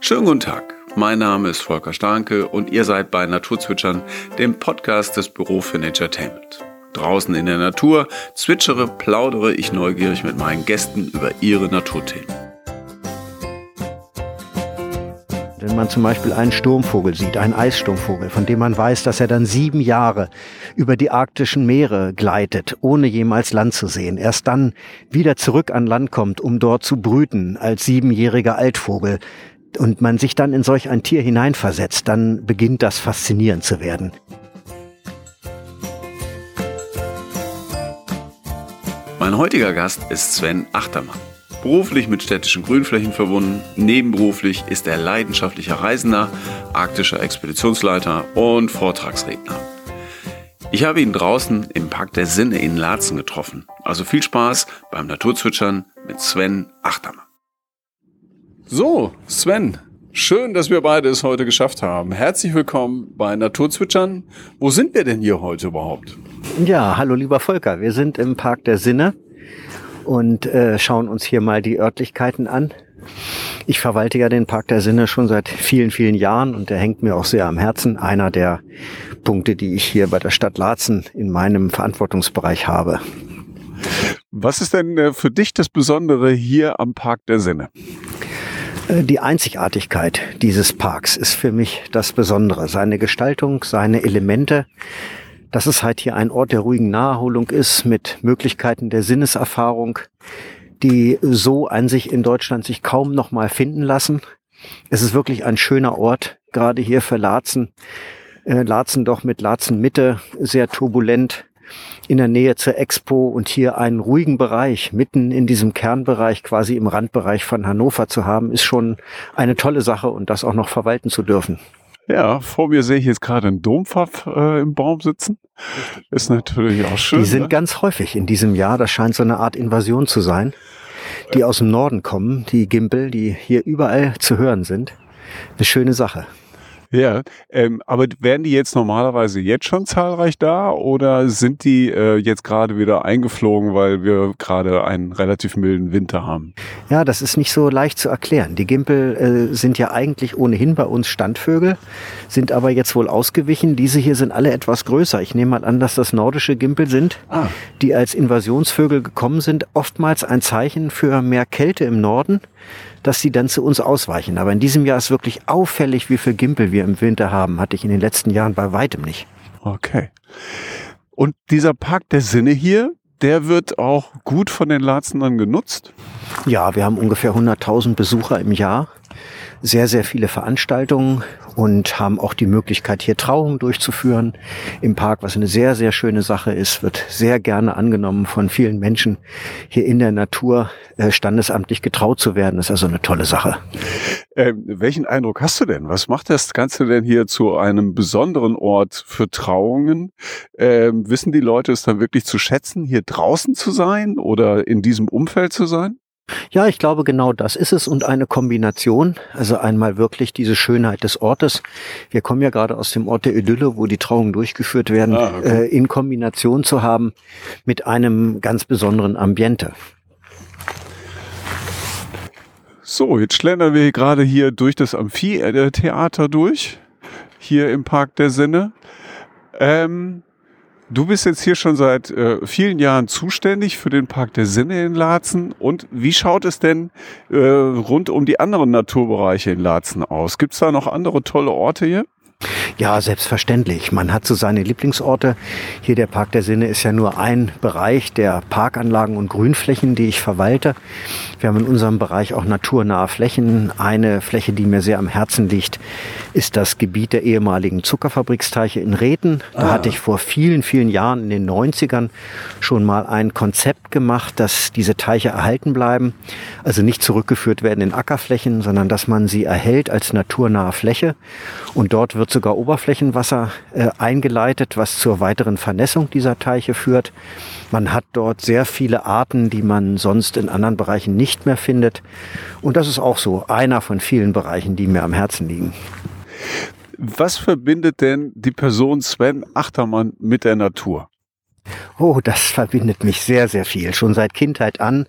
[0.00, 0.74] Schönen guten Tag.
[0.94, 4.02] Mein Name ist Volker Starke und ihr seid bei Naturzwitschern,
[4.38, 6.60] dem Podcast des Büro für Naturetainment.
[6.92, 12.26] Draußen in der Natur zwitschere, plaudere ich neugierig mit meinen Gästen über ihre Naturthemen.
[15.62, 19.28] Wenn man zum Beispiel einen Sturmvogel sieht, einen Eissturmvogel, von dem man weiß, dass er
[19.28, 20.28] dann sieben Jahre
[20.74, 24.72] über die arktischen Meere gleitet, ohne jemals Land zu sehen, erst dann
[25.08, 29.20] wieder zurück an Land kommt, um dort zu brüten als siebenjähriger Altvogel,
[29.78, 34.12] und man sich dann in solch ein Tier hineinversetzt, dann beginnt das faszinierend zu werden.
[39.18, 41.18] Mein heutiger Gast ist Sven Achtermann.
[41.62, 46.28] Beruflich mit städtischen Grünflächen verbunden, nebenberuflich ist er leidenschaftlicher Reisender,
[46.72, 49.60] arktischer Expeditionsleiter und Vortragsredner.
[50.72, 53.66] Ich habe ihn draußen im Park der Sinne in Laatzen getroffen.
[53.84, 57.31] Also viel Spaß beim Naturzwitschern mit Sven Achtermann.
[58.74, 59.76] So, Sven,
[60.12, 62.10] schön, dass wir beide es heute geschafft haben.
[62.10, 64.24] Herzlich willkommen bei Naturzwitschern.
[64.58, 66.16] Wo sind wir denn hier heute überhaupt?
[66.64, 69.12] Ja, hallo lieber Volker, wir sind im Park der Sinne
[70.04, 72.72] und äh, schauen uns hier mal die Örtlichkeiten an.
[73.66, 77.02] Ich verwalte ja den Park der Sinne schon seit vielen, vielen Jahren und der hängt
[77.02, 77.98] mir auch sehr am Herzen.
[77.98, 78.60] Einer der
[79.22, 83.00] Punkte, die ich hier bei der Stadt Laatzen in meinem Verantwortungsbereich habe.
[84.30, 87.68] Was ist denn äh, für dich das Besondere hier am Park der Sinne?
[88.92, 92.68] Äh, die Einzigartigkeit dieses Parks ist für mich das Besondere.
[92.68, 94.66] Seine Gestaltung, seine Elemente,
[95.50, 99.98] dass es halt hier ein Ort der ruhigen Naherholung ist mit Möglichkeiten der Sinneserfahrung,
[100.82, 104.20] die so an sich in Deutschland sich kaum noch mal finden lassen.
[104.90, 107.72] Es ist wirklich ein schöner Ort, gerade hier für Laatzen.
[108.44, 111.44] Äh, Laatzen doch mit Laatzen Mitte sehr turbulent
[112.08, 116.76] in der Nähe zur Expo und hier einen ruhigen Bereich mitten in diesem Kernbereich, quasi
[116.76, 118.96] im Randbereich von Hannover zu haben, ist schon
[119.34, 121.58] eine tolle Sache und das auch noch verwalten zu dürfen.
[122.08, 125.38] Ja, vor mir sehe ich jetzt gerade einen Dompfaff äh, im Baum sitzen.
[126.10, 127.20] Ist natürlich auch schön.
[127.20, 127.48] Die sind ne?
[127.48, 128.76] ganz häufig in diesem Jahr.
[128.76, 130.52] Das scheint so eine Art Invasion zu sein.
[131.34, 134.92] Die aus dem Norden kommen, die Gimpel, die hier überall zu hören sind.
[135.56, 136.26] Eine schöne Sache.
[136.92, 142.16] Ja, ähm, aber werden die jetzt normalerweise jetzt schon zahlreich da oder sind die äh,
[142.16, 146.54] jetzt gerade wieder eingeflogen, weil wir gerade einen relativ milden Winter haben?
[146.90, 148.56] Ja, das ist nicht so leicht zu erklären.
[148.56, 151.78] Die Gimpel äh, sind ja eigentlich ohnehin bei uns Standvögel,
[152.28, 153.74] sind aber jetzt wohl ausgewichen.
[153.74, 155.22] Diese hier sind alle etwas größer.
[155.22, 157.46] Ich nehme mal an, dass das nordische Gimpel sind, ah.
[157.80, 159.66] die als Invasionsvögel gekommen sind.
[159.72, 162.40] Oftmals ein Zeichen für mehr Kälte im Norden
[163.02, 164.38] dass sie dann zu uns ausweichen.
[164.38, 167.60] Aber in diesem Jahr ist wirklich auffällig, wie viel Gimpel wir im Winter haben.
[167.60, 169.26] Hatte ich in den letzten Jahren bei weitem nicht.
[169.60, 170.10] Okay.
[171.10, 175.92] Und dieser Park der Sinne hier, der wird auch gut von den Latzenern genutzt?
[176.46, 178.88] Ja, wir haben ungefähr 100.000 Besucher im Jahr.
[179.60, 181.22] Sehr, sehr viele Veranstaltungen
[181.56, 184.34] und haben auch die Möglichkeit, hier Trauungen durchzuführen
[184.80, 188.78] im Park, was eine sehr, sehr schöne Sache ist, wird sehr gerne angenommen von vielen
[188.78, 189.18] Menschen,
[189.68, 192.56] hier in der Natur äh, standesamtlich getraut zu werden.
[192.56, 193.56] Das ist also eine tolle Sache.
[194.34, 195.88] Ähm, welchen Eindruck hast du denn?
[195.88, 200.12] Was macht das Ganze denn hier zu einem besonderen Ort für Trauungen?
[200.58, 204.82] Ähm, wissen die Leute es dann wirklich zu schätzen, hier draußen zu sein oder in
[204.82, 205.98] diesem Umfeld zu sein?
[206.50, 209.16] Ja, ich glaube, genau das ist es und eine Kombination.
[209.32, 211.62] Also einmal wirklich diese Schönheit des Ortes.
[212.10, 215.32] Wir kommen ja gerade aus dem Ort der Idylle, wo die Trauungen durchgeführt werden, ah,
[215.38, 215.64] okay.
[215.64, 217.12] äh, in Kombination zu haben
[217.64, 219.72] mit einem ganz besonderen Ambiente.
[222.82, 226.78] So, jetzt schlendern wir gerade hier durch das Amphitheater durch,
[227.38, 228.72] hier im Park der Sinne.
[229.58, 230.22] Ähm,
[230.92, 234.84] Du bist jetzt hier schon seit äh, vielen Jahren zuständig für den Park der Sinne
[234.84, 235.54] in Laatzen.
[235.58, 236.90] Und wie schaut es denn
[237.30, 240.36] äh, rund um die anderen Naturbereiche in Laatzen aus?
[240.36, 242.04] Gibt es da noch andere tolle Orte hier?
[242.78, 243.92] Ja, selbstverständlich.
[243.92, 245.36] Man hat so seine Lieblingsorte.
[245.80, 250.08] Hier der Park der Sinne ist ja nur ein Bereich der Parkanlagen und Grünflächen, die
[250.08, 250.74] ich verwalte.
[251.40, 253.72] Wir haben in unserem Bereich auch naturnahe Flächen.
[253.78, 255.78] Eine Fläche, die mir sehr am Herzen liegt,
[256.32, 259.40] ist das Gebiet der ehemaligen Zuckerfabriksteiche in Reten.
[259.52, 259.72] Da ah.
[259.72, 262.08] hatte ich vor vielen, vielen Jahren in den 90ern
[262.60, 266.14] schon mal ein Konzept gemacht, dass diese Teiche erhalten bleiben.
[266.64, 271.14] Also nicht zurückgeführt werden in Ackerflächen, sondern dass man sie erhält als naturnahe Fläche.
[271.74, 277.12] Und dort wird sogar Oberflächenwasser äh, eingeleitet, was zur weiteren Vernässung dieser Teiche führt.
[277.70, 282.02] Man hat dort sehr viele Arten, die man sonst in anderen Bereichen nicht mehr findet.
[282.60, 285.72] Und das ist auch so einer von vielen Bereichen, die mir am Herzen liegen.
[286.98, 291.08] Was verbindet denn die Person Sven Achtermann mit der Natur?
[291.98, 293.94] Oh, das verbindet mich sehr, sehr viel.
[293.94, 295.06] Schon seit Kindheit an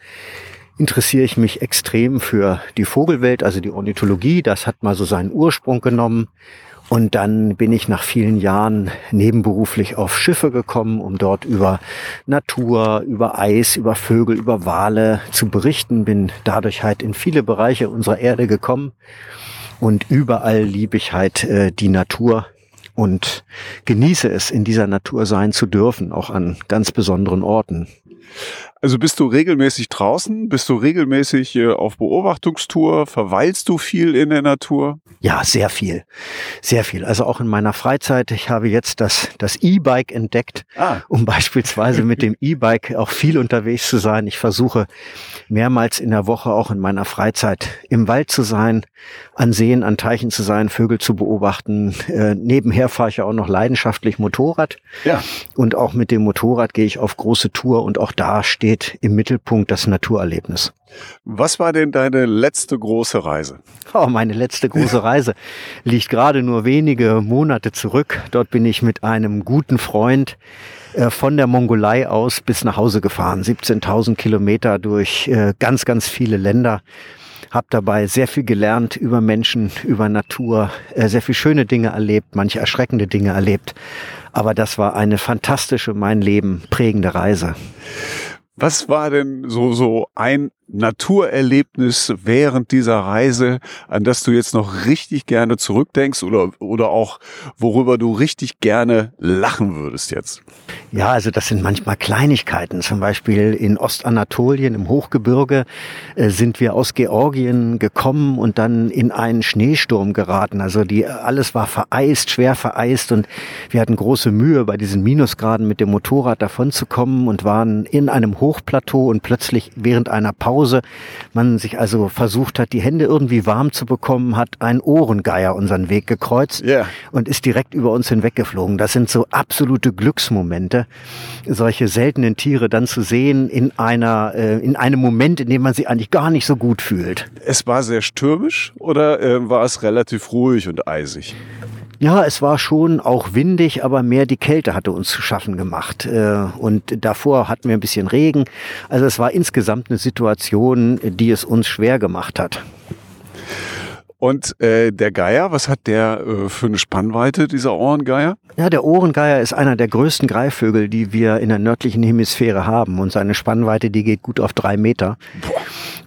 [0.77, 4.41] interessiere ich mich extrem für die Vogelwelt, also die Ornithologie.
[4.41, 6.29] Das hat mal so seinen Ursprung genommen.
[6.89, 11.79] Und dann bin ich nach vielen Jahren nebenberuflich auf Schiffe gekommen, um dort über
[12.25, 16.05] Natur, über Eis, über Vögel, über Wale zu berichten.
[16.05, 18.91] Bin dadurch halt in viele Bereiche unserer Erde gekommen.
[19.79, 22.45] Und überall liebe ich halt äh, die Natur
[22.95, 23.43] und
[23.85, 27.87] genieße es, in dieser Natur sein zu dürfen, auch an ganz besonderen Orten.
[28.83, 30.49] Also bist du regelmäßig draußen?
[30.49, 33.07] Bist du regelmäßig äh, auf Beobachtungstour?
[33.07, 34.99] Verweilst du viel in der Natur?
[35.21, 36.03] Ja, sehr viel.
[36.61, 37.05] Sehr viel.
[37.05, 38.31] Also auch in meiner Freizeit.
[38.31, 40.97] Ich habe jetzt das, das E-Bike entdeckt, ah.
[41.07, 44.27] um beispielsweise mit dem E-Bike auch viel unterwegs zu sein.
[44.27, 44.85] Ich versuche
[45.47, 48.85] mehrmals in der Woche auch in meiner Freizeit im Wald zu sein,
[49.33, 51.95] an Seen, an Teichen zu sein, Vögel zu beobachten.
[52.09, 54.75] Äh, nebenher fahre ich ja auch noch leidenschaftlich Motorrad.
[55.05, 55.23] Ja.
[55.55, 58.43] Und auch mit dem Motorrad gehe ich auf große Tour und auch da
[58.73, 60.73] steht im Mittelpunkt das Naturerlebnis.
[61.25, 63.59] Was war denn deine letzte große Reise?
[63.93, 65.33] Oh, meine letzte große Reise
[65.83, 68.21] liegt gerade nur wenige Monate zurück.
[68.31, 70.37] Dort bin ich mit einem guten Freund
[70.93, 73.43] äh, von der Mongolei aus bis nach Hause gefahren.
[73.43, 76.81] 17.000 Kilometer durch äh, ganz, ganz viele Länder.
[77.51, 82.35] Hab dabei sehr viel gelernt über Menschen, über Natur, äh, sehr viel schöne Dinge erlebt,
[82.35, 83.75] manche erschreckende Dinge erlebt.
[84.31, 87.55] Aber das war eine fantastische, mein Leben prägende Reise.
[88.55, 94.85] Was war denn so, so ein Naturerlebnis während dieser Reise, an das du jetzt noch
[94.85, 97.19] richtig gerne zurückdenkst oder, oder auch
[97.57, 100.41] worüber du richtig gerne lachen würdest jetzt?
[100.91, 102.81] Ja, also das sind manchmal Kleinigkeiten.
[102.81, 105.65] Zum Beispiel in Ostanatolien im Hochgebirge
[106.15, 110.59] äh, sind wir aus Georgien gekommen und dann in einen Schneesturm geraten.
[110.59, 113.27] Also die, alles war vereist, schwer vereist und
[113.69, 118.39] wir hatten große Mühe bei diesen Minusgraden mit dem Motorrad davonzukommen und waren in einem
[118.39, 120.81] Hochplateau und plötzlich während einer Pause Hause,
[121.33, 125.89] man sich also versucht hat, die Hände irgendwie warm zu bekommen, hat ein Ohrengeier unseren
[125.89, 126.87] Weg gekreuzt yeah.
[127.11, 128.77] und ist direkt über uns hinweggeflogen.
[128.77, 130.87] Das sind so absolute Glücksmomente,
[131.45, 135.73] solche seltenen Tiere dann zu sehen in einer, äh, in einem Moment, in dem man
[135.73, 137.29] sie eigentlich gar nicht so gut fühlt.
[137.45, 141.35] Es war sehr stürmisch oder äh, war es relativ ruhig und eisig?
[142.03, 146.05] Ja, es war schon auch windig, aber mehr die Kälte hatte uns zu schaffen gemacht.
[146.05, 148.43] Äh, und davor hatten wir ein bisschen Regen.
[148.89, 152.61] Also es war insgesamt eine Situation, die es uns schwer gemacht hat.
[154.19, 158.35] Und äh, der Geier, was hat der äh, für eine Spannweite, dieser Ohrengeier?
[158.57, 162.99] Ja, der Ohrengeier ist einer der größten Greifvögel, die wir in der nördlichen Hemisphäre haben.
[162.99, 165.17] Und seine Spannweite, die geht gut auf drei Meter.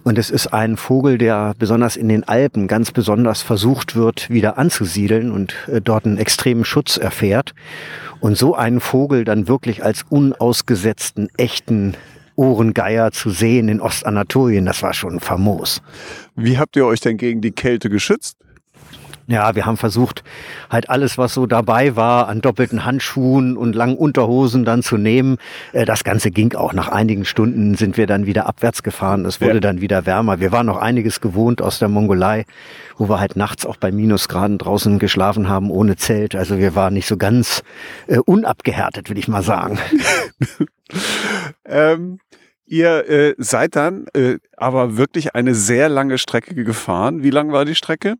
[0.07, 4.57] Und es ist ein Vogel, der besonders in den Alpen ganz besonders versucht wird, wieder
[4.57, 7.53] anzusiedeln und äh, dort einen extremen Schutz erfährt.
[8.21, 11.95] Und so einen Vogel dann wirklich als unausgesetzten, echten
[12.37, 15.81] Ohrengeier zu sehen in Ostanatolien, das war schon famos.
[16.37, 18.37] Wie habt ihr euch denn gegen die Kälte geschützt?
[19.29, 20.23] Ja, wir haben versucht,
[20.69, 25.37] halt alles, was so dabei war, an doppelten Handschuhen und langen Unterhosen dann zu nehmen.
[25.73, 26.71] Äh, das Ganze ging auch.
[26.71, 29.25] Nach einigen Stunden sind wir dann wieder abwärts gefahren.
[29.25, 29.59] Es wurde ja.
[29.59, 30.39] dann wieder wärmer.
[30.39, 32.45] Wir waren noch einiges gewohnt aus der Mongolei,
[32.97, 36.33] wo wir halt nachts auch bei Minusgraden draußen geschlafen haben, ohne Zelt.
[36.33, 37.63] Also wir waren nicht so ganz
[38.07, 39.77] äh, unabgehärtet, würde ich mal sagen.
[41.65, 42.19] ähm,
[42.67, 47.23] Ihr äh, seid dann äh, aber wirklich eine sehr lange Strecke gefahren.
[47.23, 48.15] Wie lang war die Strecke?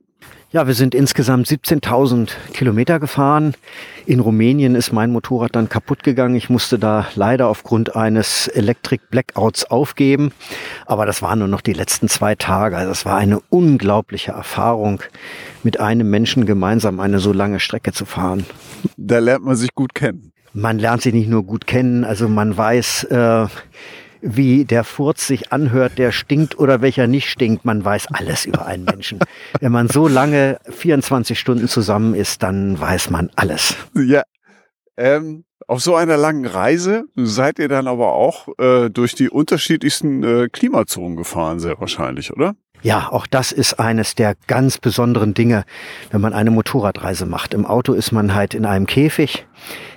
[0.51, 3.53] Ja, wir sind insgesamt 17.000 Kilometer gefahren.
[4.05, 6.35] In Rumänien ist mein Motorrad dann kaputt gegangen.
[6.35, 10.31] Ich musste da leider aufgrund eines Electric Blackouts aufgeben.
[10.85, 12.77] Aber das waren nur noch die letzten zwei Tage.
[12.77, 15.03] Also es war eine unglaubliche Erfahrung,
[15.63, 18.45] mit einem Menschen gemeinsam eine so lange Strecke zu fahren.
[18.95, 20.31] Da lernt man sich gut kennen.
[20.53, 23.47] Man lernt sich nicht nur gut kennen, also man weiß, äh,
[24.21, 27.65] wie der Furz sich anhört, der stinkt oder welcher nicht stinkt.
[27.65, 29.19] Man weiß alles über einen Menschen.
[29.59, 33.75] Wenn man so lange 24 Stunden zusammen ist, dann weiß man alles.
[33.95, 34.23] Ja.
[34.97, 40.23] Ähm, auf so einer langen Reise seid ihr dann aber auch äh, durch die unterschiedlichsten
[40.23, 42.55] äh, Klimazonen gefahren, sehr wahrscheinlich, oder?
[42.87, 45.65] Ja, auch das ist eines der ganz besonderen Dinge,
[46.09, 47.53] wenn man eine Motorradreise macht.
[47.53, 49.45] Im Auto ist man halt in einem Käfig.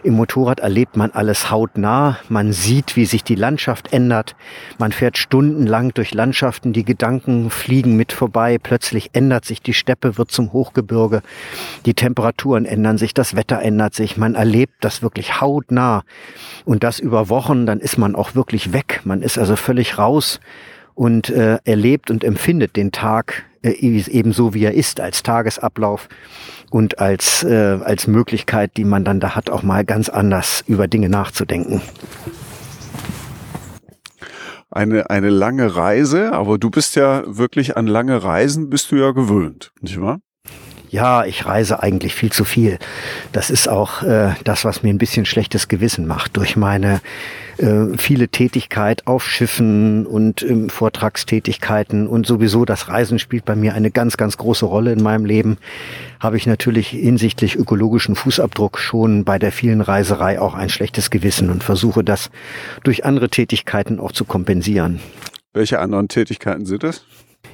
[0.03, 2.19] Im Motorrad erlebt man alles hautnah.
[2.29, 4.35] Man sieht, wie sich die Landschaft ändert.
[4.79, 6.73] Man fährt stundenlang durch Landschaften.
[6.73, 8.59] Die Gedanken fliegen mit vorbei.
[8.61, 11.23] Plötzlich ändert sich die Steppe, wird zum Hochgebirge.
[11.87, 13.15] Die Temperaturen ändern sich.
[13.15, 14.17] Das Wetter ändert sich.
[14.17, 16.03] Man erlebt das wirklich hautnah.
[16.65, 17.67] Und das über Wochen.
[17.67, 19.03] Dann ist man auch wirklich weg.
[19.05, 20.41] Man ist also völlig raus
[20.95, 26.09] und äh, erlebt und empfindet den Tag äh, ebenso wie er ist als Tagesablauf
[26.71, 30.89] und als äh, als Möglichkeit, die man dann da hat, auch mal ganz anders über
[30.89, 31.83] Dinge nachzudenken.
[34.71, 39.11] eine, eine lange Reise, aber du bist ja wirklich an lange Reisen bist du ja
[39.11, 40.21] gewöhnt, nicht wahr?
[40.91, 42.81] Ja, ich reise eigentlich viel zu viel.
[43.31, 46.37] Das ist auch äh, das, was mir ein bisschen schlechtes Gewissen macht.
[46.37, 47.01] Durch meine
[47.59, 53.75] äh, viele Tätigkeit auf Schiffen und ähm, Vortragstätigkeiten und sowieso das Reisen spielt bei mir
[53.75, 55.59] eine ganz, ganz große Rolle in meinem Leben,
[56.19, 61.51] habe ich natürlich hinsichtlich ökologischen Fußabdruck schon bei der vielen Reiserei auch ein schlechtes Gewissen
[61.51, 62.31] und versuche das
[62.83, 64.99] durch andere Tätigkeiten auch zu kompensieren.
[65.53, 67.05] Welche anderen Tätigkeiten sind es?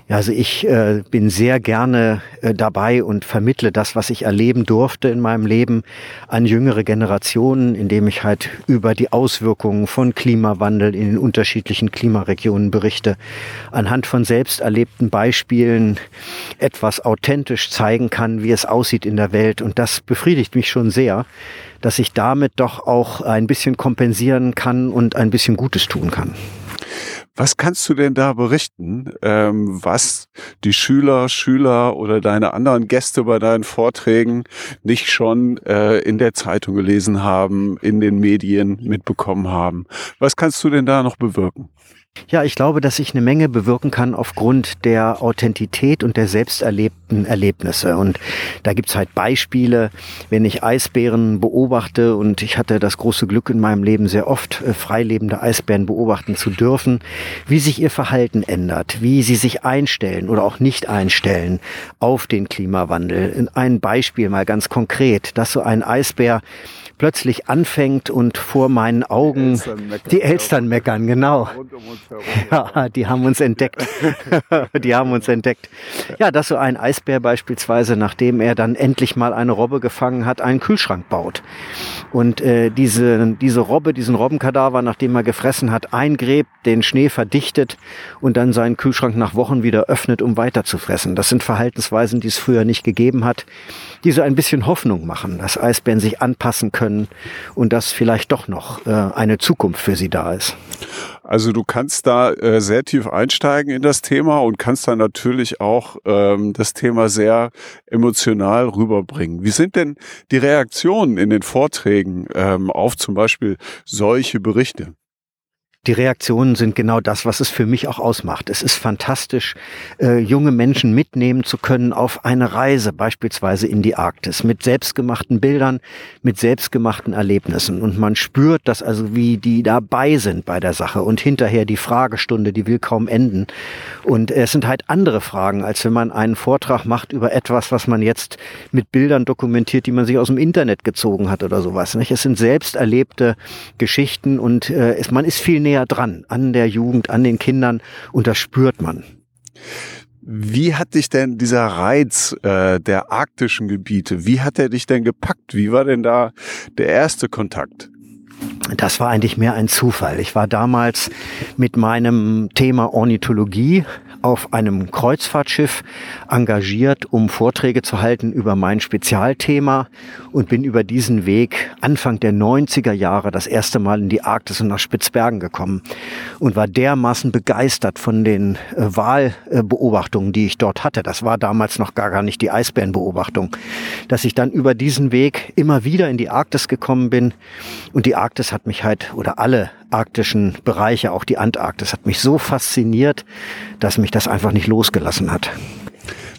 [0.09, 4.65] Ja, also ich äh, bin sehr gerne äh, dabei und vermittle das, was ich erleben
[4.65, 5.83] durfte in meinem Leben
[6.29, 12.71] an jüngere Generationen, indem ich halt über die Auswirkungen von Klimawandel in den unterschiedlichen Klimaregionen
[12.71, 13.17] berichte,
[13.73, 15.99] anhand von selbst erlebten Beispielen
[16.59, 19.61] etwas authentisch zeigen kann, wie es aussieht in der Welt.
[19.61, 21.27] Und das befriedigt mich schon sehr,
[21.81, 26.33] dass ich damit doch auch ein bisschen kompensieren kann und ein bisschen Gutes tun kann.
[27.37, 30.29] Was kannst du denn da berichten, ähm, was
[30.65, 34.45] die Schüler, Schüler oder deine anderen Gäste bei deinen Vorträgen
[34.83, 39.85] nicht schon äh, in der Zeitung gelesen haben, in den Medien mitbekommen haben?
[40.19, 41.69] Was kannst du denn da noch bewirken?
[42.29, 46.63] Ja, ich glaube, dass ich eine Menge bewirken kann aufgrund der Authentität und der selbst
[46.63, 47.97] erlebten Erlebnisse.
[47.97, 48.19] Und
[48.63, 49.91] da gibt's halt Beispiele,
[50.31, 54.63] wenn ich Eisbären beobachte und ich hatte das große Glück in meinem Leben sehr oft
[54.63, 57.01] äh, freilebende Eisbären beobachten zu dürfen,
[57.47, 61.61] wie sich ihr Verhalten ändert, wie sie sich einstellen oder auch nicht einstellen
[62.01, 63.49] auf den Klimawandel.
[63.55, 66.41] Ein Beispiel mal ganz konkret, dass so ein Eisbär
[66.99, 71.49] plötzlich anfängt und vor meinen Augen die Elstern meckern, die Elstern meckern genau.
[72.51, 73.87] Ja, die haben uns entdeckt.
[74.83, 75.69] die haben uns entdeckt.
[76.19, 80.41] Ja, dass so ein Eisbär beispielsweise, nachdem er dann endlich mal eine Robbe gefangen hat,
[80.41, 81.43] einen Kühlschrank baut.
[82.13, 87.77] Und äh, diese, diese Robbe, diesen Robbenkadaver, nachdem er gefressen hat, eingräbt, den Schnee verdichtet
[88.21, 91.17] und dann seinen Kühlschrank nach Wochen wieder öffnet, um weiter zu fressen.
[91.17, 93.47] Das sind Verhaltensweisen, die es früher nicht gegeben hat,
[94.05, 97.09] die so ein bisschen Hoffnung machen, dass Eisbären sich anpassen können
[97.55, 100.57] und dass vielleicht doch noch äh, eine Zukunft für sie da ist.
[101.23, 105.61] Also du kannst da äh, sehr tief einsteigen in das Thema und kannst dann natürlich
[105.61, 107.51] auch ähm, das Thema sehr
[107.87, 109.43] emotional rüberbringen.
[109.43, 109.97] Wie sind denn
[110.31, 114.95] die Reaktionen in den Vorträgen ähm, auf zum Beispiel solche Berichte?
[115.87, 118.51] Die Reaktionen sind genau das, was es für mich auch ausmacht.
[118.51, 119.55] Es ist fantastisch,
[120.01, 125.41] äh, junge Menschen mitnehmen zu können auf eine Reise, beispielsweise in die Arktis, mit selbstgemachten
[125.41, 125.81] Bildern,
[126.23, 127.83] mit selbstgemachten Erlebnissen.
[127.83, 131.03] Und man spürt das also, wie die dabei sind bei der Sache.
[131.03, 133.47] Und hinterher die Fragestunde, die will kaum enden.
[134.03, 137.87] Und es sind halt andere Fragen, als wenn man einen Vortrag macht über etwas, was
[137.87, 138.39] man jetzt
[138.73, 141.95] mit Bildern dokumentiert, die man sich aus dem Internet gezogen hat oder sowas.
[141.95, 142.11] Nicht?
[142.11, 143.37] Es sind selbst erlebte
[143.79, 147.39] Geschichten und äh, es, man ist viel näher näher dran an der Jugend, an den
[147.39, 149.05] Kindern und das spürt man.
[150.23, 155.05] Wie hat dich denn dieser Reiz äh, der arktischen Gebiete, wie hat er dich denn
[155.05, 155.55] gepackt?
[155.55, 156.33] Wie war denn da
[156.79, 157.91] der erste Kontakt?
[158.77, 160.19] Das war eigentlich mehr ein Zufall.
[160.19, 161.11] Ich war damals
[161.57, 163.85] mit meinem Thema Ornithologie
[164.27, 165.85] auf einem Kreuzfahrtschiff
[166.29, 169.87] engagiert, um Vorträge zu halten über mein Spezialthema
[170.33, 174.61] und bin über diesen Weg Anfang der 90er Jahre das erste Mal in die Arktis
[174.61, 175.83] und nach Spitzbergen gekommen
[176.41, 181.05] und war dermaßen begeistert von den äh, Wahlbeobachtungen, die ich dort hatte.
[181.05, 183.57] Das war damals noch gar, gar nicht die Eisbärenbeobachtung,
[184.09, 187.33] dass ich dann über diesen Weg immer wieder in die Arktis gekommen bin
[187.93, 192.21] und die Arktis hat mich halt oder alle arktischen Bereiche, auch die Antarktis, hat mich
[192.21, 193.25] so fasziniert,
[193.81, 195.51] dass mich das einfach nicht losgelassen hat.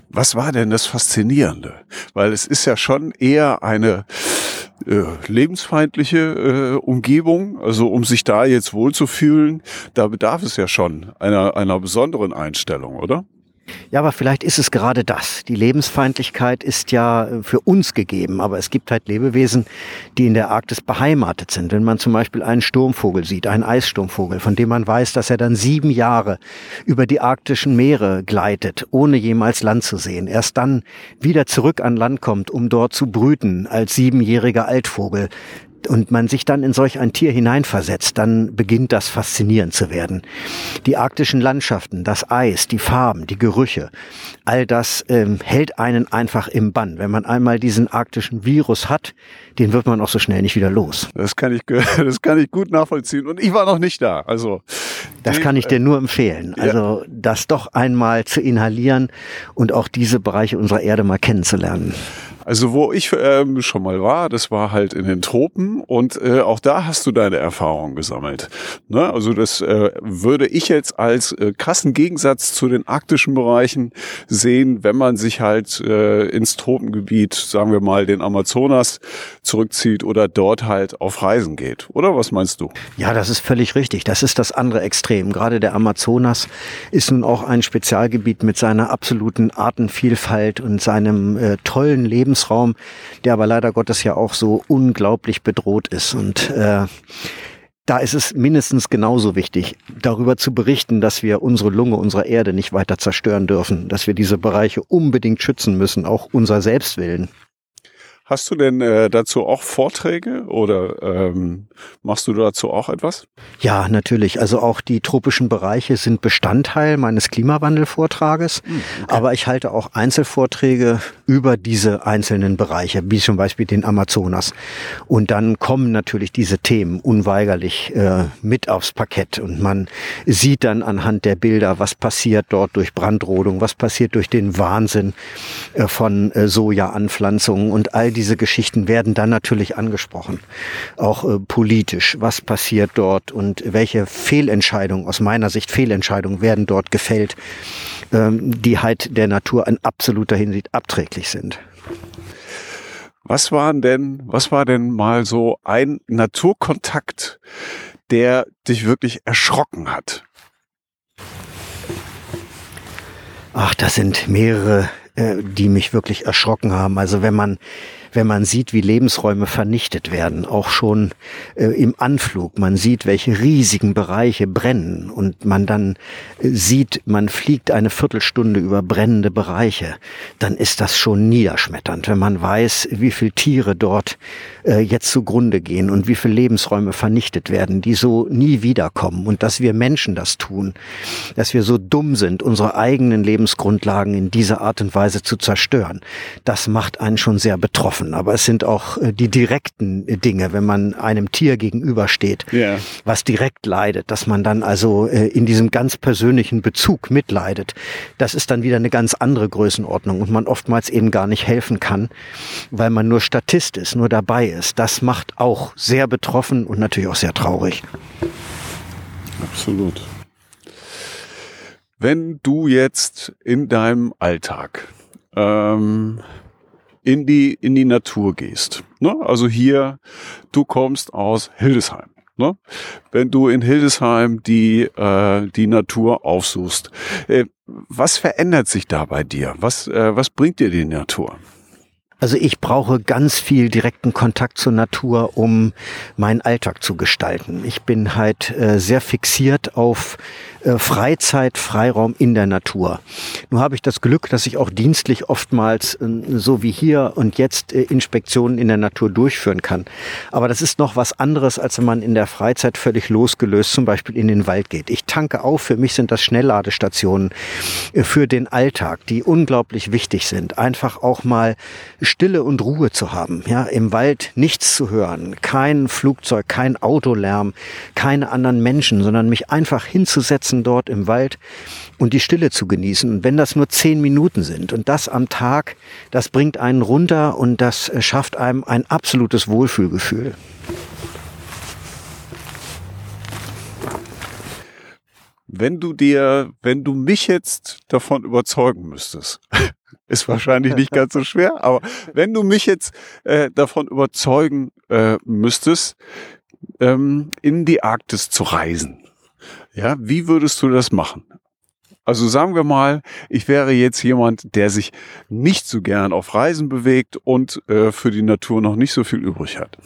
[0.09, 1.73] Was war denn das Faszinierende?
[2.13, 4.05] Weil es ist ja schon eher eine
[4.85, 7.61] äh, lebensfeindliche äh, Umgebung.
[7.61, 9.61] Also um sich da jetzt wohlzufühlen,
[9.93, 13.25] da bedarf es ja schon einer, einer besonderen Einstellung, oder?
[13.91, 15.43] Ja, aber vielleicht ist es gerade das.
[15.45, 19.65] Die Lebensfeindlichkeit ist ja äh, für uns gegeben, aber es gibt halt Lebewesen,
[20.17, 21.71] die in der Arktis beheimatet sind.
[21.71, 25.37] Wenn man zum Beispiel einen Sturmvogel sieht, einen Eissturmvogel, von dem man weiß, dass er
[25.37, 26.37] dann sieben Jahre
[26.85, 30.83] über die arktischen Meere gleitet, ohne jemals Land zu sehen, erst dann
[31.19, 35.29] wieder zurück an Land kommt, um dort zu brüten als siebenjähriger Altvogel,
[35.87, 40.23] und man sich dann in solch ein Tier hineinversetzt, dann beginnt das faszinierend zu werden.
[40.85, 43.91] Die arktischen Landschaften, das Eis, die Farben, die Gerüche,
[44.45, 46.97] all das ähm, hält einen einfach im Bann.
[46.97, 49.13] Wenn man einmal diesen arktischen Virus hat,
[49.59, 51.09] den wird man auch so schnell nicht wieder los.
[51.13, 51.61] Das kann ich,
[51.97, 53.27] das kann ich gut nachvollziehen.
[53.27, 54.21] Und ich war noch nicht da.
[54.21, 54.61] Also
[55.23, 56.55] das kann ich dir nur empfehlen.
[56.57, 59.09] Also das doch einmal zu inhalieren
[59.53, 61.93] und auch diese Bereiche unserer Erde mal kennenzulernen.
[62.47, 66.39] Also wo ich ähm, schon mal war, das war halt in den Tropen und äh,
[66.39, 68.47] auch da hast du deine Erfahrungen gesammelt.
[68.87, 69.11] Ne?
[69.11, 73.91] Also das äh, würde ich jetzt als äh, krassen Gegensatz zu den arktischen Bereichen
[74.27, 79.01] sehen, wenn man sich halt äh, ins Tropengebiet, sagen wir mal den Amazonas,
[79.41, 81.89] zurückzieht oder dort halt auf Reisen geht.
[81.91, 82.69] Oder was meinst du?
[82.95, 84.05] Ja, das ist völlig richtig.
[84.05, 85.33] Das ist das andere Extrem.
[85.33, 86.47] Gerade der Amazonas
[86.91, 92.05] ist nun auch ein Spezialgebiet mit seiner absoluten Artenvielfalt und seinem äh, tollen
[92.37, 92.75] Lebensraum,
[93.23, 96.13] der aber leider Gottes ja auch so unglaublich bedroht ist.
[96.13, 96.85] Und äh,
[97.85, 102.53] da ist es mindestens genauso wichtig, darüber zu berichten, dass wir unsere Lunge, unsere Erde
[102.53, 107.29] nicht weiter zerstören dürfen, dass wir diese Bereiche unbedingt schützen müssen, auch unser Selbstwillen.
[108.29, 111.67] Hast du denn äh, dazu auch Vorträge oder ähm,
[112.03, 113.25] machst du dazu auch etwas?
[113.61, 114.41] Ja, natürlich.
[114.41, 118.63] Also auch die tropischen Bereiche sind Bestandteil meines Klimawandelvortrages.
[118.65, 119.15] Hm, okay.
[119.15, 124.53] Aber ich halte auch Einzelvorträge über diese einzelnen Bereiche, wie zum Beispiel den Amazonas.
[125.05, 129.39] Und dann kommen natürlich diese Themen unweigerlich äh, mit aufs Parkett.
[129.39, 129.87] Und man
[130.25, 135.13] sieht dann anhand der Bilder, was passiert dort durch Brandrodung, was passiert durch den Wahnsinn
[135.75, 140.39] äh, von äh, Sojaanpflanzungen und all diese Geschichten werden dann natürlich angesprochen.
[140.97, 146.89] Auch äh, politisch, was passiert dort und welche Fehlentscheidungen, aus meiner Sicht Fehlentscheidungen werden dort
[146.89, 147.35] gefällt,
[148.11, 151.59] ähm, die halt der Natur in absoluter Hinsicht abträglich sind.
[153.23, 157.39] Was waren denn, was war denn mal so ein Naturkontakt,
[158.09, 160.23] der dich wirklich erschrocken hat?
[163.53, 166.97] Ach, das sind mehrere, äh, die mich wirklich erschrocken haben.
[166.97, 167.57] Also wenn man
[168.17, 171.11] wenn man sieht, wie Lebensräume vernichtet werden, auch schon
[171.53, 172.57] äh, im Anflug.
[172.57, 175.97] Man sieht, welche riesigen Bereiche brennen und man dann
[176.41, 179.97] äh, sieht, man fliegt eine Viertelstunde über brennende Bereiche,
[180.39, 184.17] dann ist das schon niederschmetternd, wenn man weiß, wie viele Tiere dort
[184.63, 189.43] äh, jetzt zugrunde gehen und wie viele Lebensräume vernichtet werden, die so nie wiederkommen und
[189.43, 190.73] dass wir Menschen das tun,
[191.35, 196.01] dass wir so dumm sind, unsere eigenen Lebensgrundlagen in dieser Art und Weise zu zerstören.
[196.45, 200.17] Das macht einen schon sehr betroffen betroffen, aber es sind auch äh, die direkten äh,
[200.17, 202.79] Dinge, wenn man einem Tier gegenübersteht, yeah.
[203.05, 207.73] was direkt leidet, dass man dann also äh, in diesem ganz persönlichen Bezug mitleidet.
[208.17, 211.79] Das ist dann wieder eine ganz andere Größenordnung und man oftmals eben gar nicht helfen
[211.79, 212.09] kann,
[212.71, 214.79] weil man nur Statist ist, nur dabei ist.
[214.79, 217.83] Das macht auch sehr betroffen und natürlich auch sehr traurig.
[219.41, 220.01] Absolut.
[221.99, 224.87] Wenn du jetzt in deinem Alltag
[225.35, 226.21] ähm,
[227.07, 228.83] in die, in die Natur gehst.
[228.99, 229.15] Ne?
[229.21, 229.97] Also hier,
[230.51, 232.09] du kommst aus Hildesheim.
[232.35, 232.57] Ne?
[233.13, 236.91] Wenn du in Hildesheim die, äh, die Natur aufsuchst,
[237.29, 239.55] äh, was verändert sich da bei dir?
[239.57, 241.37] Was, äh, was bringt dir die Natur?
[242.19, 245.73] Also ich brauche ganz viel direkten Kontakt zur Natur, um
[246.15, 247.63] meinen Alltag zu gestalten.
[247.63, 250.17] Ich bin halt äh, sehr fixiert auf
[250.63, 252.99] äh, Freizeit, Freiraum in der Natur.
[253.51, 257.37] Nun habe ich das Glück, dass ich auch dienstlich oftmals äh, so wie hier und
[257.37, 259.85] jetzt äh, Inspektionen in der Natur durchführen kann.
[260.31, 263.85] Aber das ist noch was anderes, als wenn man in der Freizeit völlig losgelöst zum
[263.85, 264.89] Beispiel in den Wald geht.
[264.89, 267.29] Ich tanke auf, für mich sind das Schnellladestationen
[267.93, 270.57] äh, für den Alltag, die unglaublich wichtig sind.
[270.57, 271.55] Einfach auch mal
[272.07, 273.43] Stille und Ruhe zu haben.
[273.47, 277.53] Ja, im Wald nichts zu hören, kein Flugzeug, kein Autolärm,
[277.95, 281.37] keine anderen Menschen, sondern mich einfach hinzusetzen dort im Wald
[281.97, 283.09] und die Stille zu genießen.
[283.09, 285.75] Und wenn das nur zehn Minuten sind und das am Tag,
[286.09, 290.33] das bringt einen runter und das schafft einem ein absolutes Wohlfühlgefühl.
[295.59, 299.39] Wenn du dir, wenn du mich jetzt davon überzeugen müsstest,
[300.07, 301.81] ist wahrscheinlich nicht ganz so schwer, aber
[302.13, 302.93] wenn du mich jetzt
[303.23, 305.95] äh, davon überzeugen äh, müsstest,
[306.79, 309.03] ähm, in die Arktis zu reisen,
[309.73, 311.25] ja, wie würdest du das machen?
[312.05, 314.93] Also sagen wir mal, ich wäre jetzt jemand, der sich
[315.27, 319.19] nicht so gern auf Reisen bewegt und äh, für die Natur noch nicht so viel
[319.19, 319.77] übrig hat.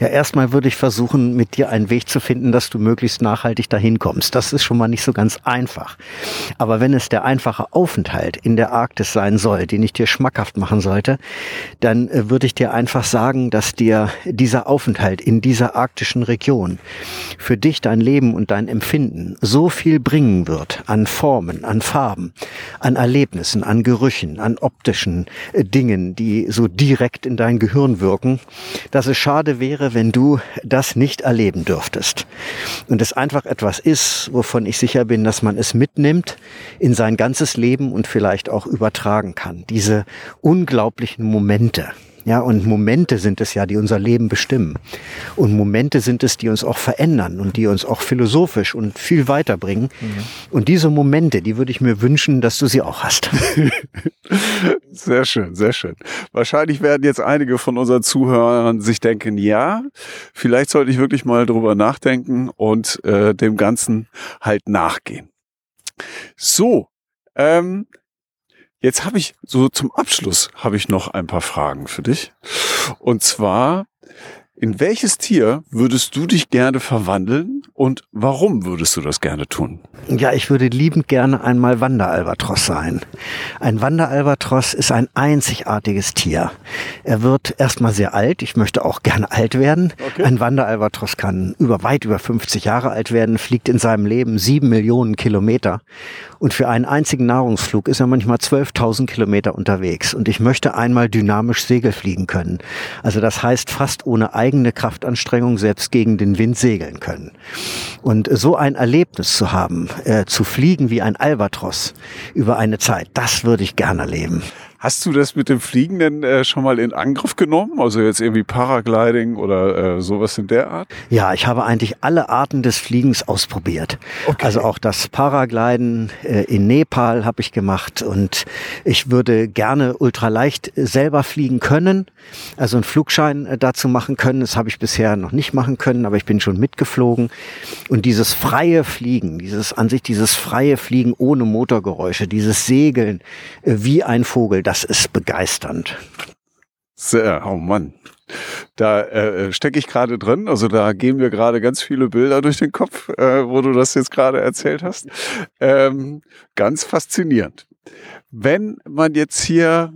[0.00, 3.68] Ja, erstmal würde ich versuchen, mit dir einen Weg zu finden, dass du möglichst nachhaltig
[3.68, 4.34] dahin kommst.
[4.34, 5.96] Das ist schon mal nicht so ganz einfach.
[6.58, 10.56] Aber wenn es der einfache Aufenthalt in der Arktis sein soll, den ich dir schmackhaft
[10.56, 11.18] machen sollte,
[11.80, 16.78] dann äh, würde ich dir einfach sagen, dass dir dieser Aufenthalt in dieser arktischen Region
[17.38, 22.32] für dich, dein Leben und dein Empfinden so viel bringen wird an Formen, an Farben,
[22.80, 28.40] an Erlebnissen, an Gerüchen, an optischen äh, Dingen, die so direkt in dein Gehirn wirken,
[28.90, 32.28] dass es schade wäre, wäre, wenn du das nicht erleben dürftest.
[32.86, 36.36] Und es einfach etwas ist, wovon ich sicher bin, dass man es mitnimmt
[36.78, 39.64] in sein ganzes Leben und vielleicht auch übertragen kann.
[39.68, 40.04] Diese
[40.40, 41.88] unglaublichen Momente.
[42.24, 44.76] Ja, und Momente sind es ja, die unser Leben bestimmen.
[45.36, 49.28] Und Momente sind es, die uns auch verändern und die uns auch philosophisch und viel
[49.28, 49.90] weiterbringen.
[50.00, 50.24] Mhm.
[50.50, 53.30] Und diese Momente, die würde ich mir wünschen, dass du sie auch hast.
[54.90, 55.96] Sehr schön, sehr schön.
[56.30, 59.82] Wahrscheinlich werden jetzt einige von unseren Zuhörern sich denken, ja,
[60.32, 64.08] vielleicht sollte ich wirklich mal drüber nachdenken und äh, dem Ganzen
[64.40, 65.30] halt nachgehen.
[66.36, 66.88] So,
[67.34, 67.86] ähm,
[68.84, 72.34] Jetzt habe ich so zum Abschluss habe ich noch ein paar Fragen für dich.
[72.98, 73.86] Und zwar,
[74.56, 79.80] in welches Tier würdest du dich gerne verwandeln und warum würdest du das gerne tun?
[80.08, 83.00] Ja, ich würde liebend gerne einmal Wanderalbatros sein.
[83.58, 86.52] Ein Wanderalbatros ist ein einzigartiges Tier.
[87.02, 88.42] Er wird erstmal sehr alt.
[88.42, 89.92] Ich möchte auch gerne alt werden.
[90.12, 90.22] Okay.
[90.22, 94.68] Ein Wanderalbatros kann über weit über 50 Jahre alt werden, fliegt in seinem Leben sieben
[94.68, 95.80] Millionen Kilometer.
[96.38, 100.14] Und für einen einzigen Nahrungsflug ist er manchmal 12.000 Kilometer unterwegs.
[100.14, 102.58] Und ich möchte einmal dynamisch Segel fliegen können.
[103.02, 107.32] Also das heißt fast ohne eigene Kraftanstrengung selbst gegen den Wind segeln können.
[108.02, 111.94] Und so ein Erlebnis zu haben, äh, zu fliegen wie ein Albatros
[112.34, 114.42] über eine Zeit, das würde ich gerne erleben.
[114.84, 117.80] Hast du das mit dem Fliegen denn äh, schon mal in Angriff genommen?
[117.80, 120.88] Also jetzt irgendwie Paragliding oder äh, sowas in der Art?
[121.08, 123.96] Ja, ich habe eigentlich alle Arten des Fliegens ausprobiert.
[124.26, 124.44] Okay.
[124.44, 128.44] Also auch das Paragliden äh, in Nepal habe ich gemacht und
[128.84, 132.04] ich würde gerne ultraleicht selber fliegen können,
[132.58, 134.40] also einen Flugschein äh, dazu machen können.
[134.40, 137.30] Das habe ich bisher noch nicht machen können, aber ich bin schon mitgeflogen.
[137.88, 143.20] Und dieses freie Fliegen, dieses an sich dieses freie Fliegen ohne Motorgeräusche, dieses Segeln
[143.62, 145.96] äh, wie ein Vogel, das ist begeisternd.
[146.96, 147.94] Sehr, oh Mann.
[148.76, 150.48] Da äh, stecke ich gerade drin.
[150.48, 153.94] Also da gehen mir gerade ganz viele Bilder durch den Kopf, äh, wo du das
[153.94, 155.06] jetzt gerade erzählt hast.
[155.60, 156.22] Ähm,
[156.54, 157.66] ganz faszinierend.
[158.30, 159.92] Wenn man jetzt hier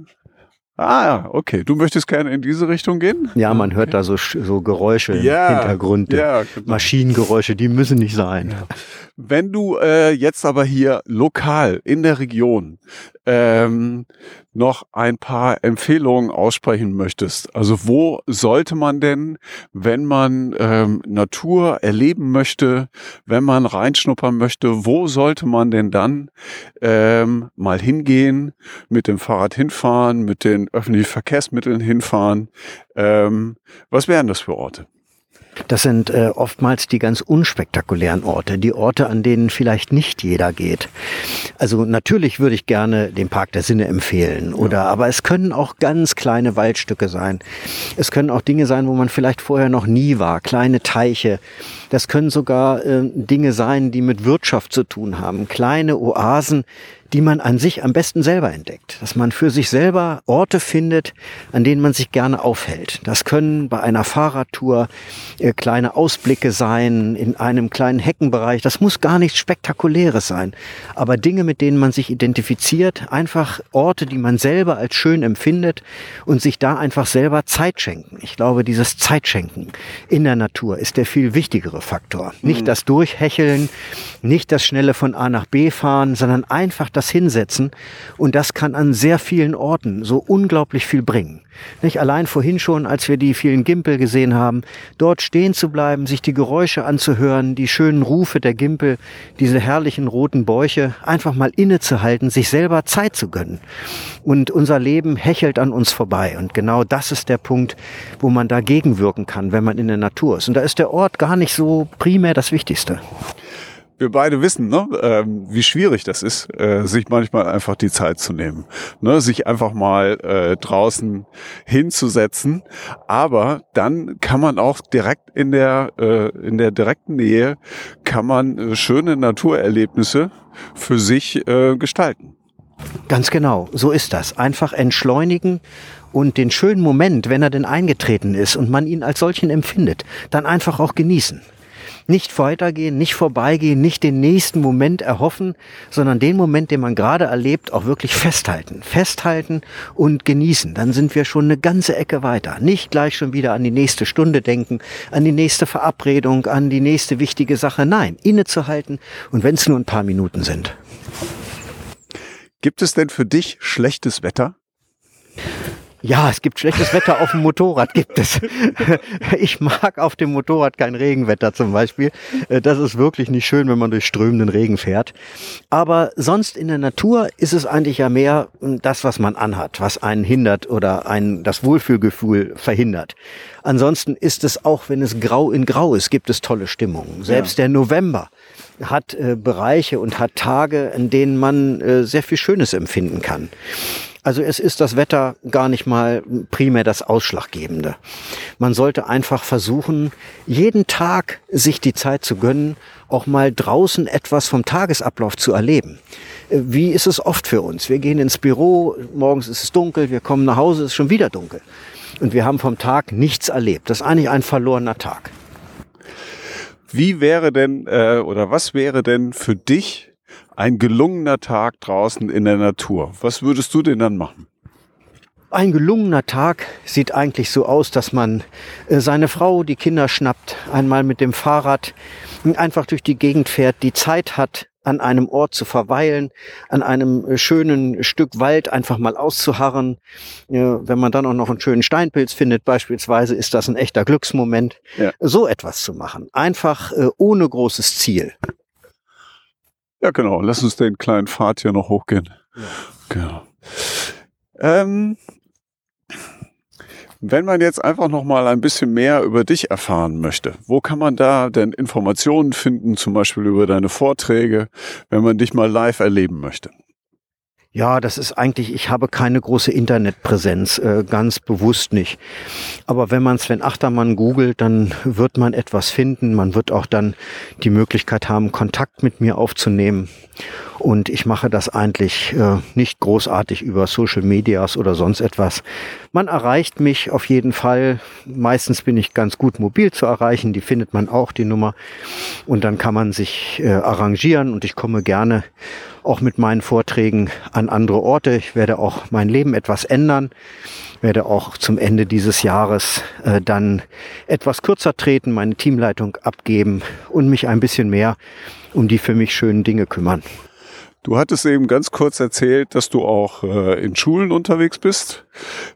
[0.78, 1.64] Ah, okay.
[1.64, 3.32] Du möchtest gerne in diese Richtung gehen?
[3.34, 6.12] Ja, man hört da so, so Geräusche ja, im Hintergrund.
[6.12, 6.70] Ja, genau.
[6.70, 8.50] Maschinengeräusche, die müssen nicht sein.
[8.52, 8.76] Ja.
[9.16, 12.78] Wenn du äh, jetzt aber hier lokal in der Region
[13.26, 14.06] ähm,
[14.52, 19.38] noch ein paar Empfehlungen aussprechen möchtest, also wo sollte man denn,
[19.72, 22.88] wenn man ähm, Natur erleben möchte,
[23.26, 26.30] wenn man reinschnuppern möchte, wo sollte man denn dann
[26.80, 28.52] ähm, mal hingehen,
[28.88, 32.48] mit dem Fahrrad hinfahren, mit den öffentlichen Verkehrsmitteln hinfahren?
[32.96, 33.56] Ähm,
[33.90, 34.86] was wären das für Orte?
[35.66, 40.52] Das sind äh, oftmals die ganz unspektakulären Orte, die Orte, an denen vielleicht nicht jeder
[40.52, 40.88] geht.
[41.58, 44.78] Also natürlich würde ich gerne den Park der Sinne empfehlen, oder?
[44.78, 44.84] Ja.
[44.84, 47.40] Aber es können auch ganz kleine Waldstücke sein.
[47.96, 51.40] Es können auch Dinge sein, wo man vielleicht vorher noch nie war, kleine Teiche.
[51.90, 56.64] Das können sogar äh, Dinge sein, die mit Wirtschaft zu tun haben, kleine Oasen,
[57.12, 58.98] die man an sich am besten selber entdeckt.
[59.00, 61.14] Dass man für sich selber Orte findet,
[61.52, 63.00] an denen man sich gerne aufhält.
[63.04, 64.88] Das können bei einer Fahrradtour
[65.38, 68.62] äh, kleine Ausblicke sein, in einem kleinen Heckenbereich.
[68.62, 70.52] Das muss gar nichts Spektakuläres sein.
[70.94, 75.82] Aber Dinge, mit denen man sich identifiziert, einfach Orte, die man selber als schön empfindet
[76.26, 78.18] und sich da einfach selber Zeit schenken.
[78.20, 79.68] Ich glaube, dieses Zeitschenken
[80.08, 82.34] in der Natur ist der viel wichtigere Faktor.
[82.42, 82.66] Nicht mhm.
[82.66, 83.68] das Durchhecheln,
[84.22, 87.70] nicht das schnelle von A nach B fahren, sondern einfach das hinsetzen.
[88.16, 91.40] Und das kann an sehr vielen Orten so unglaublich viel bringen.
[91.82, 94.62] Nicht allein vorhin schon, als wir die vielen Gimpel gesehen haben,
[94.96, 98.98] dort stehen zu bleiben, sich die Geräusche anzuhören, die schönen Rufe der Gimpel,
[99.40, 103.60] diese herrlichen roten Bäuche, einfach mal innezuhalten, sich selber Zeit zu gönnen.
[104.22, 106.36] Und unser Leben hechelt an uns vorbei.
[106.38, 107.76] Und genau das ist der Punkt,
[108.20, 110.48] wo man dagegen wirken kann, wenn man in der Natur ist.
[110.48, 113.00] Und da ist der Ort gar nicht so primär das Wichtigste
[113.98, 118.18] wir beide wissen, ne, ähm, wie schwierig das ist, äh, sich manchmal einfach die Zeit
[118.18, 118.64] zu nehmen,
[119.00, 121.26] ne, sich einfach mal äh, draußen
[121.66, 122.62] hinzusetzen.
[123.08, 127.56] Aber dann kann man auch direkt in der äh, in der direkten Nähe
[128.04, 130.30] kann man äh, schöne Naturerlebnisse
[130.74, 131.40] für sich
[131.78, 132.34] gestalten.
[133.06, 134.38] Ganz genau, so ist das.
[134.38, 135.60] Einfach entschleunigen
[136.12, 140.04] und den schönen Moment, wenn er denn eingetreten ist und man ihn als solchen empfindet,
[140.30, 141.42] dann einfach auch genießen.
[142.10, 145.54] Nicht weitergehen, nicht vorbeigehen, nicht den nächsten Moment erhoffen,
[145.90, 148.82] sondern den Moment, den man gerade erlebt, auch wirklich festhalten.
[148.82, 149.60] Festhalten
[149.94, 150.72] und genießen.
[150.72, 152.60] Dann sind wir schon eine ganze Ecke weiter.
[152.60, 154.78] Nicht gleich schon wieder an die nächste Stunde denken,
[155.10, 157.84] an die nächste Verabredung, an die nächste wichtige Sache.
[157.84, 160.74] Nein, innezuhalten und wenn es nur ein paar Minuten sind.
[162.62, 164.56] Gibt es denn für dich schlechtes Wetter?
[166.00, 168.40] Ja, es gibt schlechtes Wetter auf dem Motorrad, gibt es.
[169.38, 172.10] Ich mag auf dem Motorrad kein Regenwetter zum Beispiel.
[172.48, 175.12] Äh, das ist wirklich nicht schön, wenn man durch strömenden Regen fährt.
[175.70, 180.02] Aber sonst in der Natur ist es eigentlich ja mehr das, was man anhat, was
[180.02, 183.14] einen hindert oder einen das Wohlfühlgefühl verhindert.
[183.62, 187.24] Ansonsten ist es auch, wenn es grau in grau ist, gibt es tolle Stimmungen.
[187.24, 187.62] Selbst ja.
[187.62, 188.30] der November
[188.82, 193.48] hat äh, Bereiche und hat Tage, in denen man äh, sehr viel Schönes empfinden kann.
[194.28, 197.96] Also es ist das Wetter gar nicht mal primär das Ausschlaggebende.
[198.58, 200.12] Man sollte einfach versuchen,
[200.46, 202.76] jeden Tag sich die Zeit zu gönnen,
[203.08, 205.98] auch mal draußen etwas vom Tagesablauf zu erleben.
[206.50, 207.88] Wie ist es oft für uns?
[207.88, 211.08] Wir gehen ins Büro, morgens ist es dunkel, wir kommen nach Hause, es ist schon
[211.08, 211.62] wieder dunkel.
[212.20, 213.88] Und wir haben vom Tag nichts erlebt.
[213.88, 215.30] Das ist eigentlich ein verlorener Tag.
[216.92, 220.07] Wie wäre denn äh, oder was wäre denn für dich
[220.56, 223.12] ein gelungener Tag draußen in der Natur.
[223.20, 224.46] Was würdest du denn dann machen?
[225.50, 228.44] Ein gelungener Tag sieht eigentlich so aus, dass man
[228.88, 231.94] äh, seine Frau, die Kinder schnappt, einmal mit dem Fahrrad
[232.56, 236.30] einfach durch die Gegend fährt, die Zeit hat, an einem Ort zu verweilen,
[236.68, 239.98] an einem äh, schönen Stück Wald einfach mal auszuharren.
[240.48, 244.80] Wenn man dann auch noch einen schönen Steinpilz findet, beispielsweise, ist das ein echter Glücksmoment.
[244.96, 245.12] Ja.
[245.20, 246.28] So etwas zu machen.
[246.32, 248.34] Einfach äh, ohne großes Ziel.
[250.00, 250.40] Ja, genau.
[250.40, 252.28] Lass uns den kleinen Pfad hier noch hochgehen.
[252.54, 252.62] Ja.
[253.08, 253.42] Genau.
[254.60, 255.16] Ähm,
[257.20, 261.00] wenn man jetzt einfach noch mal ein bisschen mehr über dich erfahren möchte, wo kann
[261.00, 264.68] man da denn Informationen finden, zum Beispiel über deine Vorträge,
[265.10, 266.70] wenn man dich mal live erleben möchte?
[267.78, 272.18] Ja, das ist eigentlich, ich habe keine große Internetpräsenz, äh, ganz bewusst nicht.
[272.88, 276.34] Aber wenn man Sven Achtermann googelt, dann wird man etwas finden.
[276.34, 277.14] Man wird auch dann
[277.62, 280.08] die Möglichkeit haben, Kontakt mit mir aufzunehmen.
[280.78, 285.62] Und ich mache das eigentlich äh, nicht großartig über Social Medias oder sonst etwas.
[286.12, 288.00] Man erreicht mich auf jeden Fall.
[288.26, 290.52] Meistens bin ich ganz gut mobil zu erreichen.
[290.52, 291.74] Die findet man auch, die Nummer.
[292.46, 295.44] Und dann kann man sich äh, arrangieren und ich komme gerne
[296.04, 298.36] auch mit meinen Vorträgen an andere Orte.
[298.36, 300.30] Ich werde auch mein Leben etwas ändern,
[301.02, 303.82] werde auch zum Ende dieses Jahres äh, dann
[304.26, 308.16] etwas kürzer treten, meine Teamleitung abgeben und mich ein bisschen mehr
[308.74, 310.22] um die für mich schönen Dinge kümmern.
[311.08, 315.24] Du hattest eben ganz kurz erzählt, dass du auch äh, in Schulen unterwegs bist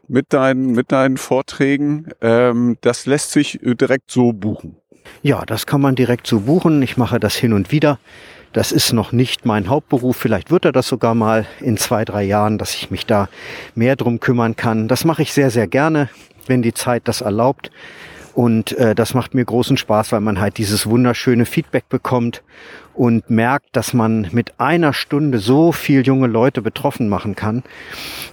[0.07, 2.09] mit deinen, mit deinen Vorträgen.
[2.21, 4.77] Ähm, das lässt sich direkt so buchen.
[5.23, 6.83] Ja, das kann man direkt so buchen.
[6.83, 7.97] Ich mache das hin und wieder.
[8.51, 10.17] Das ist noch nicht mein Hauptberuf.
[10.17, 13.27] Vielleicht wird er das sogar mal in zwei, drei Jahren, dass ich mich da
[13.73, 14.87] mehr drum kümmern kann.
[14.87, 16.09] Das mache ich sehr, sehr gerne,
[16.45, 17.71] wenn die Zeit das erlaubt.
[18.35, 22.43] Und äh, das macht mir großen Spaß, weil man halt dieses wunderschöne Feedback bekommt
[22.93, 27.63] und merkt, dass man mit einer Stunde so viel junge Leute betroffen machen kann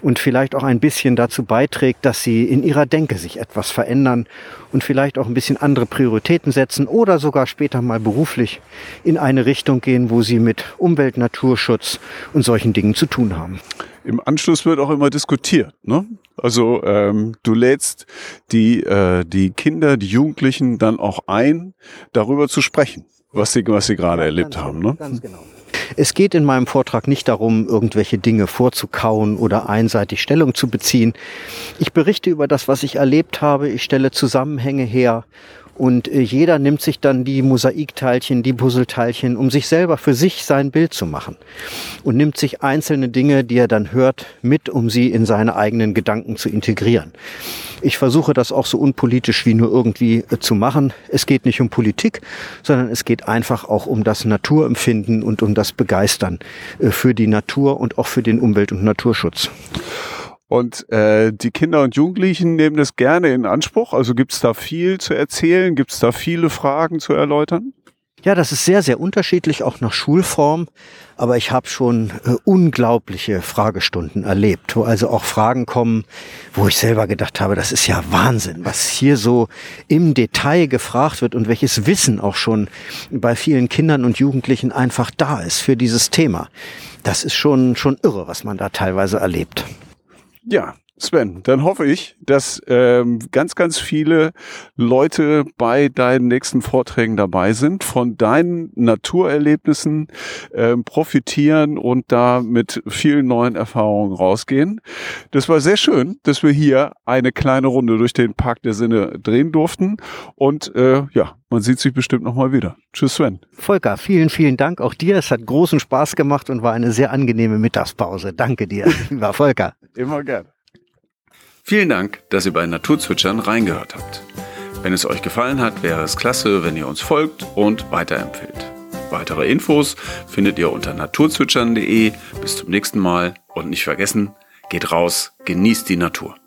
[0.02, 4.26] und vielleicht auch ein bisschen dazu beiträgt, dass sie in ihrer Denke sich etwas verändern
[4.72, 8.60] und vielleicht auch ein bisschen andere Prioritäten setzen oder sogar später mal beruflich
[9.04, 11.98] in eine Richtung gehen, wo sie mit Umwelt, Naturschutz
[12.32, 13.60] und solchen Dingen zu tun haben.
[14.04, 15.74] Im Anschluss wird auch immer diskutiert.
[15.82, 16.06] Ne?
[16.36, 18.06] Also ähm, du lädst
[18.50, 21.74] die, äh, die Kinder, die Jugendlichen dann auch ein,
[22.12, 24.80] darüber zu sprechen was sie, was sie gerade ja, erlebt haben.
[24.80, 24.96] Genau, ne?
[24.96, 25.38] Ganz genau.
[25.96, 31.14] Es geht in meinem Vortrag nicht darum, irgendwelche Dinge vorzukauen oder einseitig Stellung zu beziehen.
[31.78, 33.68] Ich berichte über das, was ich erlebt habe.
[33.68, 35.24] Ich stelle Zusammenhänge her
[35.80, 40.44] und äh, jeder nimmt sich dann die Mosaikteilchen, die Puzzleteilchen, um sich selber für sich
[40.44, 41.36] sein Bild zu machen.
[42.04, 45.94] Und nimmt sich einzelne Dinge, die er dann hört, mit, um sie in seine eigenen
[45.94, 47.12] Gedanken zu integrieren.
[47.80, 50.92] Ich versuche das auch so unpolitisch wie nur irgendwie äh, zu machen.
[51.08, 52.20] Es geht nicht um Politik,
[52.62, 56.40] sondern es geht einfach auch um das Naturempfinden und um das Begeistern
[56.78, 59.48] äh, für die Natur und auch für den Umwelt- und Naturschutz.
[60.50, 63.92] Und äh, die Kinder und Jugendlichen nehmen das gerne in Anspruch.
[63.92, 65.76] Also gibt es da viel zu erzählen?
[65.76, 67.72] Gibt es da viele Fragen zu erläutern?
[68.24, 70.66] Ja, das ist sehr, sehr unterschiedlich, auch nach Schulform.
[71.16, 76.04] Aber ich habe schon äh, unglaubliche Fragestunden erlebt, wo also auch Fragen kommen,
[76.52, 79.46] wo ich selber gedacht habe, das ist ja Wahnsinn, was hier so
[79.86, 82.66] im Detail gefragt wird und welches Wissen auch schon
[83.12, 86.48] bei vielen Kindern und Jugendlichen einfach da ist für dieses Thema.
[87.04, 89.64] Das ist schon, schon irre, was man da teilweise erlebt.
[90.42, 94.32] Ja, Sven, dann hoffe ich, dass ähm, ganz, ganz viele
[94.76, 100.08] Leute bei deinen nächsten Vorträgen dabei sind, von deinen Naturerlebnissen
[100.52, 104.80] ähm, profitieren und da mit vielen neuen Erfahrungen rausgehen.
[105.30, 109.18] Das war sehr schön, dass wir hier eine kleine Runde durch den Park der Sinne
[109.18, 109.96] drehen durften.
[110.34, 112.76] Und äh, ja, man sieht sich bestimmt nochmal wieder.
[112.92, 113.40] Tschüss, Sven.
[113.52, 115.16] Volker, vielen, vielen Dank auch dir.
[115.16, 118.32] Es hat großen Spaß gemacht und war eine sehr angenehme Mittagspause.
[118.34, 119.74] Danke dir, lieber Volker.
[119.96, 120.46] Immer gern.
[121.62, 124.22] Vielen Dank, dass ihr bei Naturzwitschern reingehört habt.
[124.82, 128.64] Wenn es euch gefallen hat, wäre es klasse, wenn ihr uns folgt und weiterempfehlt.
[129.10, 129.96] Weitere Infos
[130.26, 132.12] findet ihr unter naturzwitschern.de.
[132.40, 134.30] Bis zum nächsten Mal und nicht vergessen,
[134.70, 136.39] geht raus, genießt die Natur.